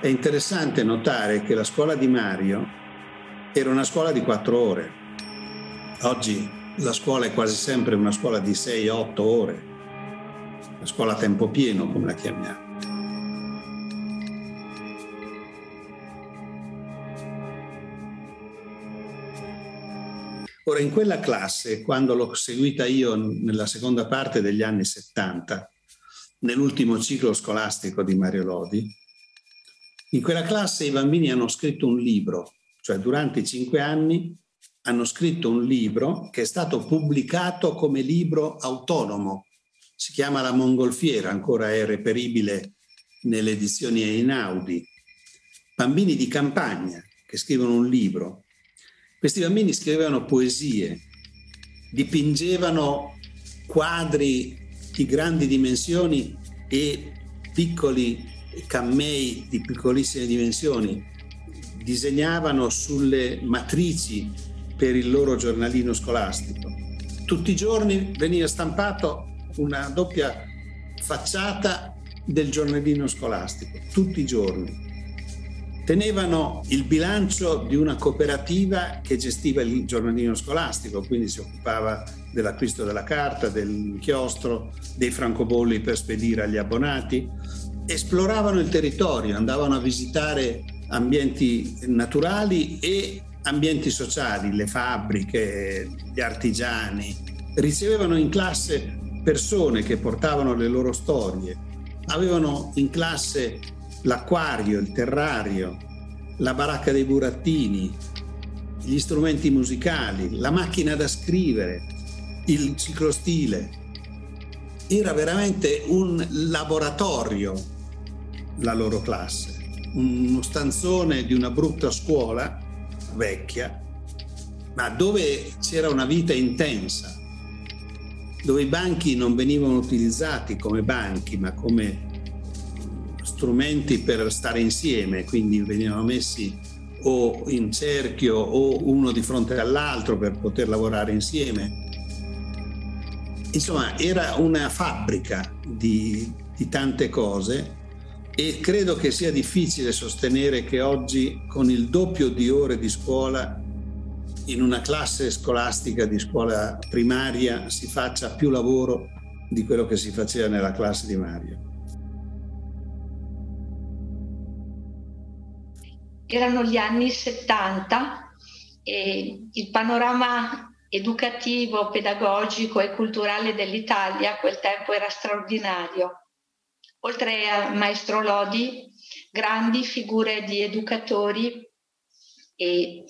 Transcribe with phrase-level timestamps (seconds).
[0.00, 2.64] È interessante notare che la scuola di Mario
[3.52, 4.92] era una scuola di quattro ore.
[6.02, 9.62] Oggi la scuola è quasi sempre una scuola di 6-8 ore,
[10.78, 12.66] la scuola a tempo pieno come la chiamiamo.
[20.62, 25.68] Ora, in quella classe, quando l'ho seguita io nella seconda parte degli anni 70,
[26.42, 29.06] nell'ultimo ciclo scolastico di Mario Lodi,
[30.10, 34.34] in quella classe i bambini hanno scritto un libro, cioè durante i cinque anni
[34.82, 39.46] hanno scritto un libro che è stato pubblicato come libro autonomo.
[39.94, 42.74] Si chiama La Mongolfiera, ancora è reperibile
[43.22, 44.82] nelle edizioni Einaudi.
[45.76, 48.44] Bambini di campagna che scrivono un libro.
[49.18, 51.00] Questi bambini scrivevano poesie,
[51.92, 53.18] dipingevano
[53.66, 54.56] quadri
[54.94, 56.34] di grandi dimensioni
[56.68, 57.12] e
[57.52, 61.04] piccoli cammei di piccolissime dimensioni,
[61.82, 64.30] disegnavano sulle matrici
[64.76, 66.70] per il loro giornalino scolastico.
[67.24, 70.44] Tutti i giorni veniva stampato una doppia
[71.02, 71.94] facciata
[72.24, 74.86] del giornalino scolastico, tutti i giorni.
[75.84, 82.84] Tenevano il bilancio di una cooperativa che gestiva il giornalino scolastico, quindi si occupava dell'acquisto
[82.84, 87.26] della carta, del chiostro, dei francobolli per spedire agli abbonati.
[87.90, 97.16] Esploravano il territorio, andavano a visitare ambienti naturali e ambienti sociali, le fabbriche, gli artigiani,
[97.54, 101.56] ricevevano in classe persone che portavano le loro storie,
[102.08, 103.58] avevano in classe
[104.02, 105.78] l'acquario, il terrario,
[106.36, 107.90] la baracca dei burattini,
[108.82, 111.86] gli strumenti musicali, la macchina da scrivere,
[112.48, 113.70] il ciclostile.
[114.88, 117.76] Era veramente un laboratorio
[118.60, 122.58] la loro classe, uno stanzone di una brutta scuola
[123.14, 123.82] vecchia,
[124.74, 127.16] ma dove c'era una vita intensa,
[128.44, 132.06] dove i banchi non venivano utilizzati come banchi, ma come
[133.22, 136.58] strumenti per stare insieme, quindi venivano messi
[137.02, 141.86] o in cerchio o uno di fronte all'altro per poter lavorare insieme.
[143.52, 147.76] Insomma, era una fabbrica di, di tante cose
[148.40, 153.60] e credo che sia difficile sostenere che oggi con il doppio di ore di scuola
[154.44, 159.08] in una classe scolastica di scuola primaria si faccia più lavoro
[159.50, 161.58] di quello che si faceva nella classe di Mario.
[166.24, 168.34] Erano gli anni 70
[168.84, 176.22] e il panorama educativo, pedagogico e culturale dell'Italia a quel tempo era straordinario
[177.00, 178.86] oltre al maestro Lodi,
[179.30, 181.66] grandi figure di educatori
[182.56, 183.04] e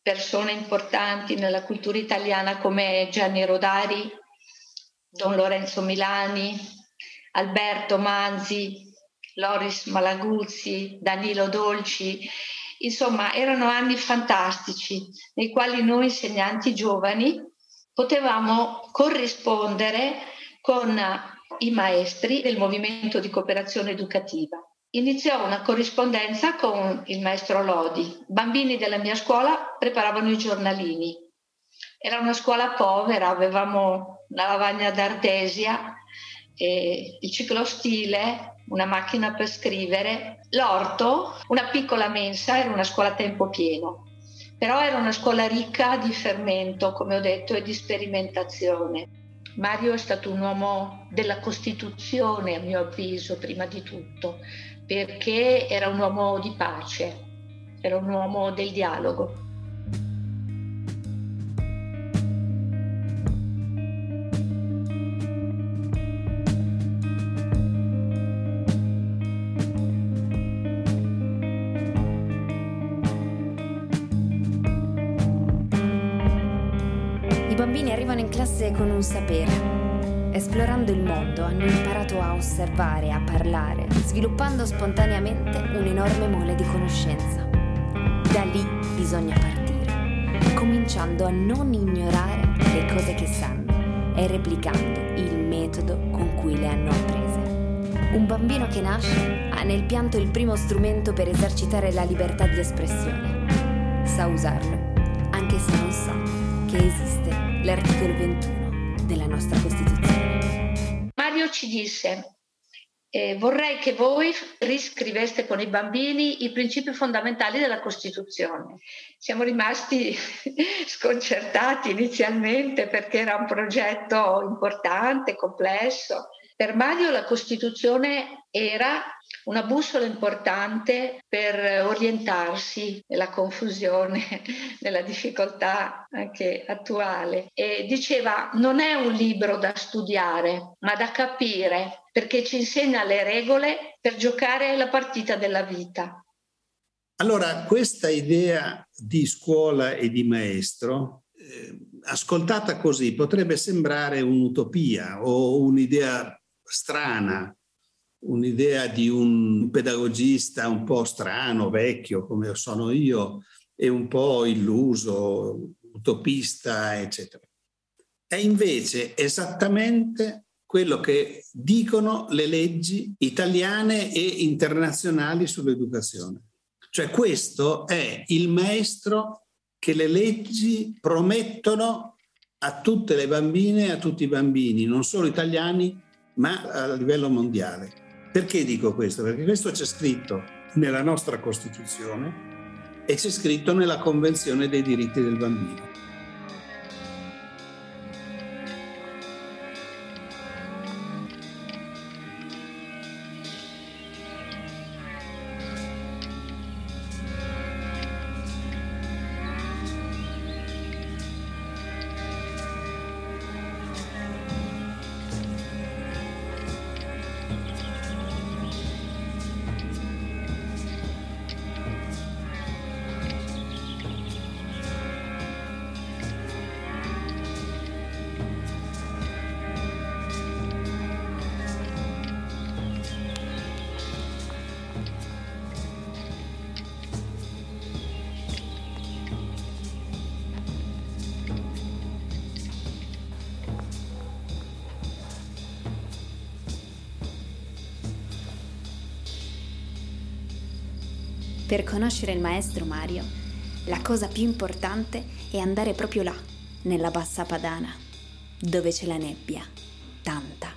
[0.00, 4.10] persone importanti nella cultura italiana come Gianni Rodari,
[5.08, 6.58] Don Lorenzo Milani,
[7.32, 8.90] Alberto Manzi,
[9.34, 12.28] Loris Malaguzzi, Danilo Dolci.
[12.78, 17.40] Insomma, erano anni fantastici nei quali noi insegnanti giovani
[17.92, 20.14] potevamo corrispondere
[20.60, 21.00] con
[21.58, 24.58] i maestri del movimento di cooperazione educativa.
[24.94, 28.24] Iniziò una corrispondenza con il maestro Lodi.
[28.26, 31.16] Bambini della mia scuola preparavano i giornalini.
[31.98, 35.94] Era una scuola povera, avevamo la lavagna d'artesia,
[36.54, 43.48] il ciclostile, una macchina per scrivere, l'orto, una piccola mensa, era una scuola a tempo
[43.48, 44.08] pieno.
[44.58, 49.21] Però era una scuola ricca di fermento, come ho detto, e di sperimentazione.
[49.56, 54.38] Mario è stato un uomo della Costituzione, a mio avviso, prima di tutto,
[54.86, 57.16] perché era un uomo di pace,
[57.80, 59.51] era un uomo del dialogo.
[78.32, 79.52] Classe con un sapere.
[80.32, 87.46] Esplorando il mondo hanno imparato a osservare, a parlare, sviluppando spontaneamente un'enorme mole di conoscenza.
[88.32, 88.66] Da lì
[88.96, 92.40] bisogna partire, cominciando a non ignorare
[92.72, 97.40] le cose che sanno e replicando il metodo con cui le hanno apprese.
[98.14, 102.58] Un bambino che nasce ha nel pianto il primo strumento per esercitare la libertà di
[102.58, 104.04] espressione.
[104.04, 104.78] Sa usarlo,
[105.30, 106.12] anche se non sa
[106.66, 107.21] che esiste
[107.64, 111.10] l'articolo 21 della nostra Costituzione.
[111.14, 112.38] Mario ci disse,
[113.08, 118.78] eh, vorrei che voi riscriveste con i bambini i principi fondamentali della Costituzione.
[119.16, 120.12] Siamo rimasti
[120.86, 126.30] sconcertati inizialmente perché era un progetto importante, complesso.
[126.56, 129.04] Per Mario la Costituzione era
[129.44, 134.42] una bussola importante per orientarsi nella confusione,
[134.80, 137.50] nella difficoltà anche attuale.
[137.54, 143.24] E diceva non è un libro da studiare, ma da capire, perché ci insegna le
[143.24, 146.22] regole per giocare la partita della vita.
[147.16, 155.60] Allora, questa idea di scuola e di maestro, eh, ascoltata così, potrebbe sembrare un'utopia o
[155.60, 157.54] un'idea strana,
[158.24, 163.42] un'idea di un pedagogista un po' strano, vecchio come sono io,
[163.74, 165.58] e un po' illuso,
[165.92, 167.42] utopista, eccetera.
[168.26, 176.42] È invece esattamente quello che dicono le leggi italiane e internazionali sull'educazione.
[176.90, 179.46] Cioè questo è il maestro
[179.78, 182.16] che le leggi promettono
[182.58, 186.00] a tutte le bambine e a tutti i bambini, non solo italiani,
[186.34, 188.11] ma a livello mondiale.
[188.32, 189.22] Perché dico questo?
[189.22, 190.42] Perché questo c'è scritto
[190.74, 195.86] nella nostra Costituzione e c'è scritto nella Convenzione dei diritti del bambino.
[251.72, 253.24] Per conoscere il maestro Mario,
[253.86, 256.34] la cosa più importante è andare proprio là,
[256.82, 257.96] nella bassa padana,
[258.60, 259.64] dove c'è la nebbia,
[260.20, 260.71] tanta.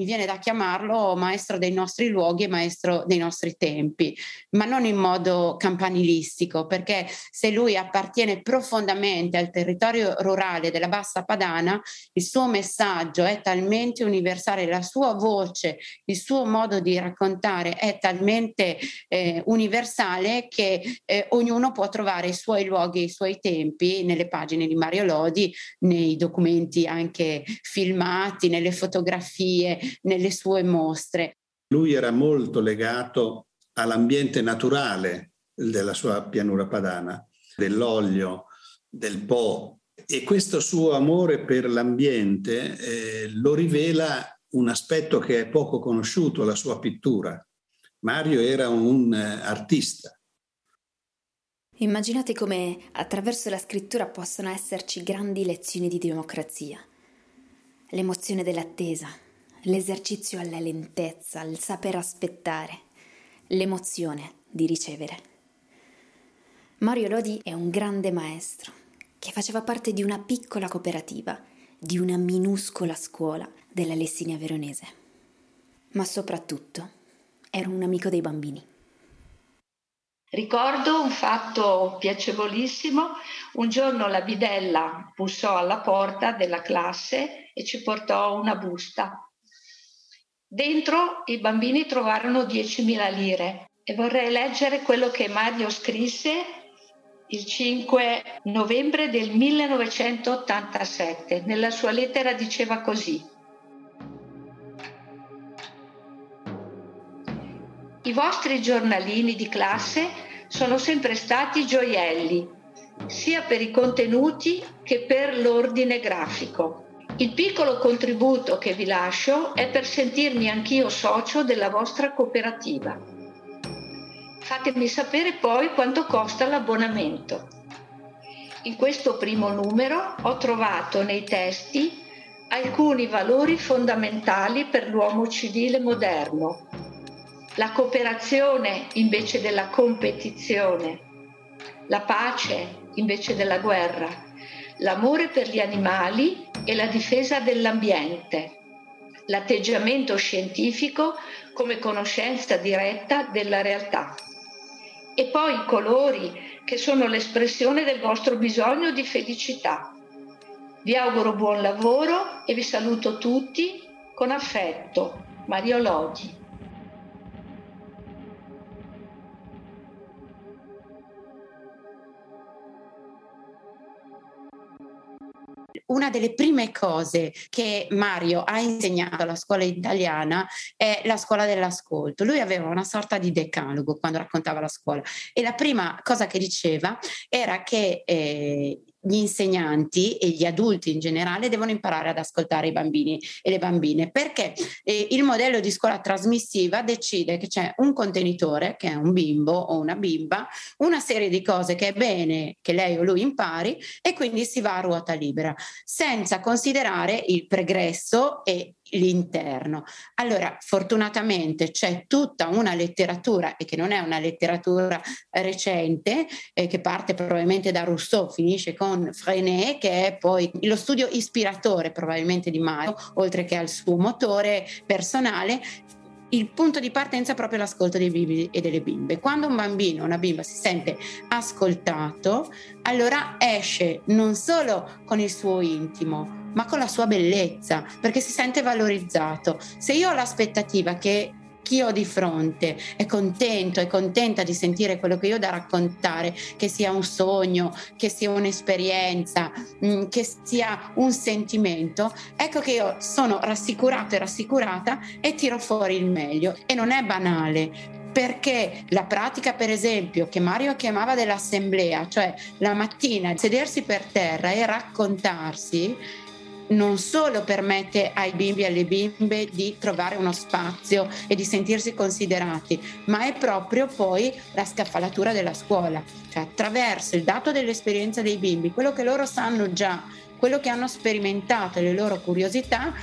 [0.00, 4.16] Mi viene da chiamarlo maestro dei nostri luoghi e maestro dei nostri tempi,
[4.56, 11.22] ma non in modo campanilistico, perché se lui appartiene profondamente al territorio rurale della Bassa
[11.24, 11.78] Padana,
[12.14, 15.76] il suo messaggio è talmente universale, la sua voce,
[16.06, 22.34] il suo modo di raccontare è talmente eh, universale che eh, ognuno può trovare i
[22.34, 28.48] suoi luoghi e i suoi tempi nelle pagine di Mario Lodi, nei documenti anche filmati,
[28.48, 31.38] nelle fotografie, nelle sue mostre.
[31.68, 37.24] Lui era molto legato all'ambiente naturale della sua pianura padana,
[37.56, 38.46] dell'olio,
[38.88, 45.48] del Po e questo suo amore per l'ambiente eh, lo rivela un aspetto che è
[45.48, 47.44] poco conosciuto, la sua pittura.
[48.00, 50.10] Mario era un uh, artista.
[51.76, 56.84] Immaginate come attraverso la scrittura possano esserci grandi lezioni di democrazia.
[57.90, 59.08] L'emozione dell'attesa,
[59.64, 62.80] l'esercizio alla lentezza, al saper aspettare,
[63.48, 65.28] l'emozione di ricevere.
[66.78, 68.72] Mario Lodi è un grande maestro
[69.18, 71.38] che faceva parte di una piccola cooperativa,
[71.78, 74.86] di una minuscola scuola della Lessinia veronese.
[75.92, 76.88] Ma soprattutto
[77.50, 78.66] era un amico dei bambini.
[80.30, 83.08] Ricordo un fatto piacevolissimo.
[83.54, 89.29] Un giorno la bidella bussò alla porta della classe e ci portò una busta
[90.52, 96.42] Dentro i bambini trovarono 10.000 lire e vorrei leggere quello che Mario scrisse
[97.28, 101.44] il 5 novembre del 1987.
[101.46, 103.24] Nella sua lettera diceva così.
[108.02, 110.08] I vostri giornalini di classe
[110.48, 112.44] sono sempre stati gioielli,
[113.06, 116.89] sia per i contenuti che per l'ordine grafico.
[117.20, 122.98] Il piccolo contributo che vi lascio è per sentirmi anch'io socio della vostra cooperativa.
[124.38, 127.46] Fatemi sapere poi quanto costa l'abbonamento.
[128.62, 132.02] In questo primo numero ho trovato nei testi
[132.48, 136.68] alcuni valori fondamentali per l'uomo civile moderno.
[137.56, 141.00] La cooperazione invece della competizione,
[141.88, 144.28] la pace invece della guerra,
[144.80, 148.58] l'amore per gli animali e la difesa dell'ambiente,
[149.26, 151.14] l'atteggiamento scientifico
[151.52, 154.14] come conoscenza diretta della realtà.
[155.14, 159.94] E poi i colori che sono l'espressione del vostro bisogno di felicità.
[160.82, 163.82] Vi auguro buon lavoro e vi saluto tutti
[164.14, 165.28] con affetto.
[165.46, 166.39] Mario Lodi.
[175.90, 182.24] Una delle prime cose che Mario ha insegnato alla scuola italiana è la scuola dell'ascolto.
[182.24, 186.38] Lui aveva una sorta di decalogo quando raccontava la scuola e la prima cosa che
[186.38, 192.68] diceva era che eh, gli insegnanti e gli adulti in generale devono imparare ad ascoltare
[192.68, 194.52] i bambini e le bambine perché
[194.82, 199.52] eh, il modello di scuola trasmissiva decide che c'è un contenitore che è un bimbo
[199.52, 200.46] o una bimba,
[200.78, 204.60] una serie di cose che è bene che lei o lui impari e quindi si
[204.60, 205.54] va a ruota libera
[205.84, 209.84] senza considerare il pregresso e l'interno.
[210.14, 216.80] Allora, fortunatamente c'è tutta una letteratura, e che non è una letteratura recente, eh, che
[216.80, 222.58] parte probabilmente da Rousseau, finisce con Freinet, che è poi lo studio ispiratore probabilmente di
[222.58, 225.60] Mario, oltre che al suo motore personale,
[226.32, 229.18] il punto di partenza è proprio l'ascolto dei bimbi e delle bimbe.
[229.18, 230.96] Quando un bambino o una bimba si sente
[231.28, 238.20] ascoltato, allora esce non solo con il suo intimo, ma con la sua bellezza, perché
[238.20, 239.58] si sente valorizzato.
[239.78, 244.98] Se io ho l'aspettativa che chi ho di fronte è contento, è contenta di sentire
[244.98, 249.52] quello che io ho da raccontare, che sia un sogno, che sia un'esperienza,
[249.84, 255.94] mm, che sia un sentimento, ecco che io sono rassicurato e rassicurata e tiro fuori
[255.94, 256.56] il meglio.
[256.66, 262.74] E non è banale, perché la pratica, per esempio, che Mario chiamava dell'assemblea, cioè la
[262.74, 265.96] mattina sedersi per terra e raccontarsi,
[266.70, 271.94] non solo permette ai bimbi e alle bimbe di trovare uno spazio e di sentirsi
[271.94, 278.36] considerati, ma è proprio poi la scaffalatura della scuola, cioè attraverso il dato dell'esperienza dei
[278.36, 280.02] bimbi, quello che loro sanno già,
[280.36, 282.94] quello che hanno sperimentato, le loro curiosità,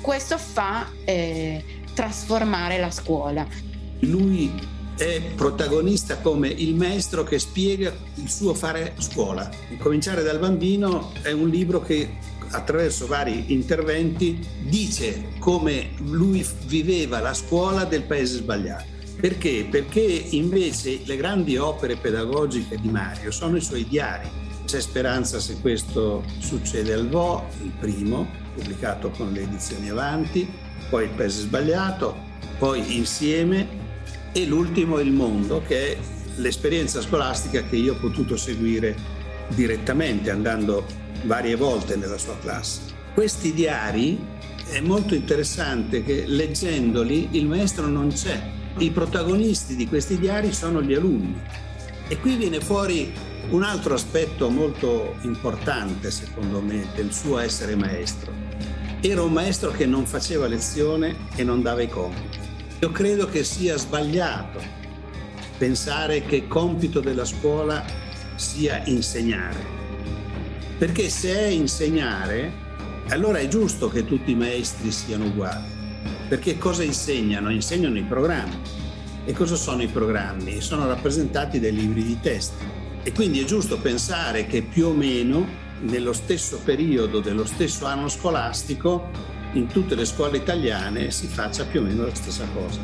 [0.00, 1.64] questo fa eh,
[1.94, 3.46] trasformare la scuola.
[4.00, 4.50] Lui
[4.96, 9.48] è protagonista come il maestro che spiega il suo fare scuola.
[9.78, 12.18] Cominciare dal bambino è un libro che
[12.52, 18.84] attraverso vari interventi dice come lui viveva la scuola del paese sbagliato.
[19.20, 19.66] Perché?
[19.70, 24.28] Perché invece le grandi opere pedagogiche di Mario sono i suoi diari.
[24.64, 30.48] C'è speranza se questo succede al Vo, il primo, pubblicato con le edizioni avanti,
[30.88, 32.16] poi il paese sbagliato,
[32.58, 33.80] poi insieme
[34.32, 35.98] e l'ultimo Il mondo, che è
[36.36, 38.96] l'esperienza scolastica che io ho potuto seguire
[39.48, 40.84] direttamente andando
[41.22, 42.80] varie volte nella sua classe.
[43.14, 44.18] Questi diari
[44.70, 48.40] è molto interessante che leggendoli il maestro non c'è.
[48.78, 51.40] I protagonisti di questi diari sono gli alunni.
[52.08, 53.12] E qui viene fuori
[53.50, 58.32] un altro aspetto molto importante, secondo me, del suo essere maestro.
[59.00, 62.38] Era un maestro che non faceva lezione e non dava i compiti.
[62.80, 64.60] Io credo che sia sbagliato
[65.58, 67.84] pensare che compito della scuola
[68.36, 69.71] sia insegnare
[70.82, 72.52] perché se è insegnare,
[73.10, 75.62] allora è giusto che tutti i maestri siano uguali.
[76.28, 77.52] Perché cosa insegnano?
[77.52, 78.58] Insegnano i programmi.
[79.24, 80.60] E cosa sono i programmi?
[80.60, 82.64] Sono rappresentati dai libri di testo.
[83.04, 85.46] E quindi è giusto pensare che più o meno
[85.82, 89.08] nello stesso periodo dello stesso anno scolastico
[89.52, 92.80] in tutte le scuole italiane si faccia più o meno la stessa cosa.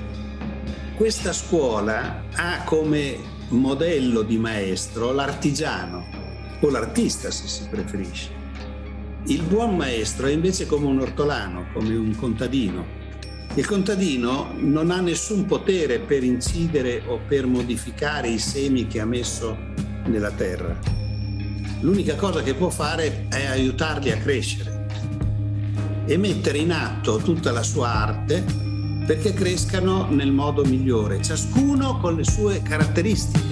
[0.94, 3.16] Questa scuola ha come
[3.48, 6.17] modello di maestro l'artigiano,
[6.60, 8.30] o l'artista se si preferisce.
[9.24, 12.96] Il buon maestro è invece come un ortolano, come un contadino.
[13.54, 19.04] Il contadino non ha nessun potere per incidere o per modificare i semi che ha
[19.04, 19.56] messo
[20.06, 20.78] nella terra.
[21.80, 24.86] L'unica cosa che può fare è aiutarli a crescere
[26.06, 28.42] e mettere in atto tutta la sua arte
[29.06, 33.47] perché crescano nel modo migliore, ciascuno con le sue caratteristiche.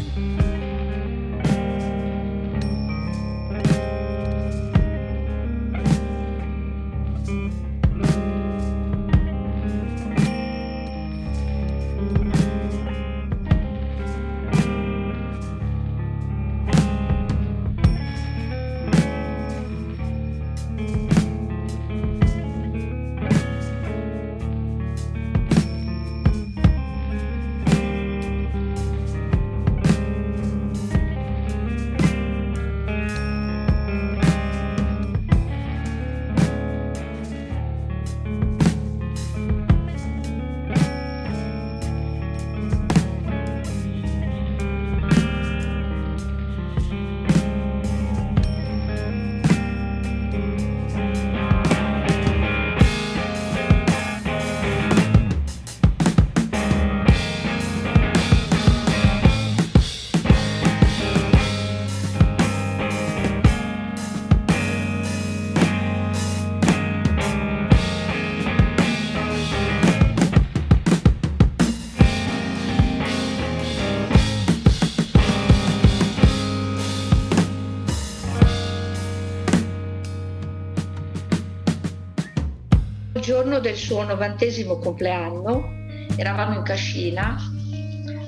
[83.76, 85.68] Del suo novantesimo compleanno,
[86.16, 87.36] eravamo in cascina,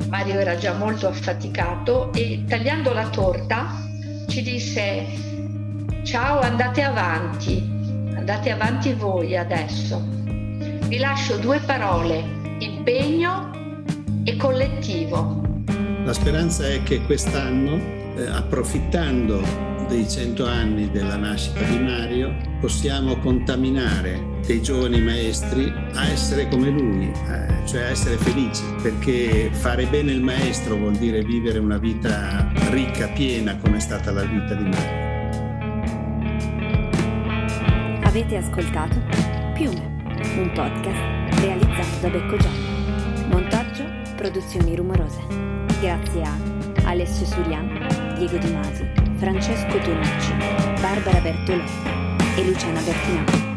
[0.09, 3.83] Mario era già molto affaticato e tagliando la torta
[4.26, 5.07] ci disse
[6.02, 7.67] ciao andate avanti,
[8.14, 10.07] andate avanti voi adesso.
[10.07, 12.23] Vi lascio due parole,
[12.59, 13.50] impegno
[14.25, 15.43] e collettivo.
[16.05, 23.16] La speranza è che quest'anno, eh, approfittando dei cento anni della nascita di Mario possiamo
[23.18, 29.87] contaminare dei giovani maestri a essere come lui, eh, cioè a essere felici, perché fare
[29.87, 34.54] bene il maestro vuol dire vivere una vita ricca, piena come è stata la vita
[34.54, 35.07] di Mario.
[38.04, 38.97] Avete ascoltato
[39.54, 39.97] Piume,
[40.37, 43.26] un podcast realizzato da Becco Giallo.
[43.28, 43.85] Montaggio,
[44.16, 45.21] produzioni rumorose.
[45.80, 46.37] Grazie a
[46.85, 50.33] Alessio Surian, Diego Di Masi, Francesco Tonucci,
[50.81, 51.69] Barbara Bertoloni
[52.37, 53.48] e Luciana Bertinati.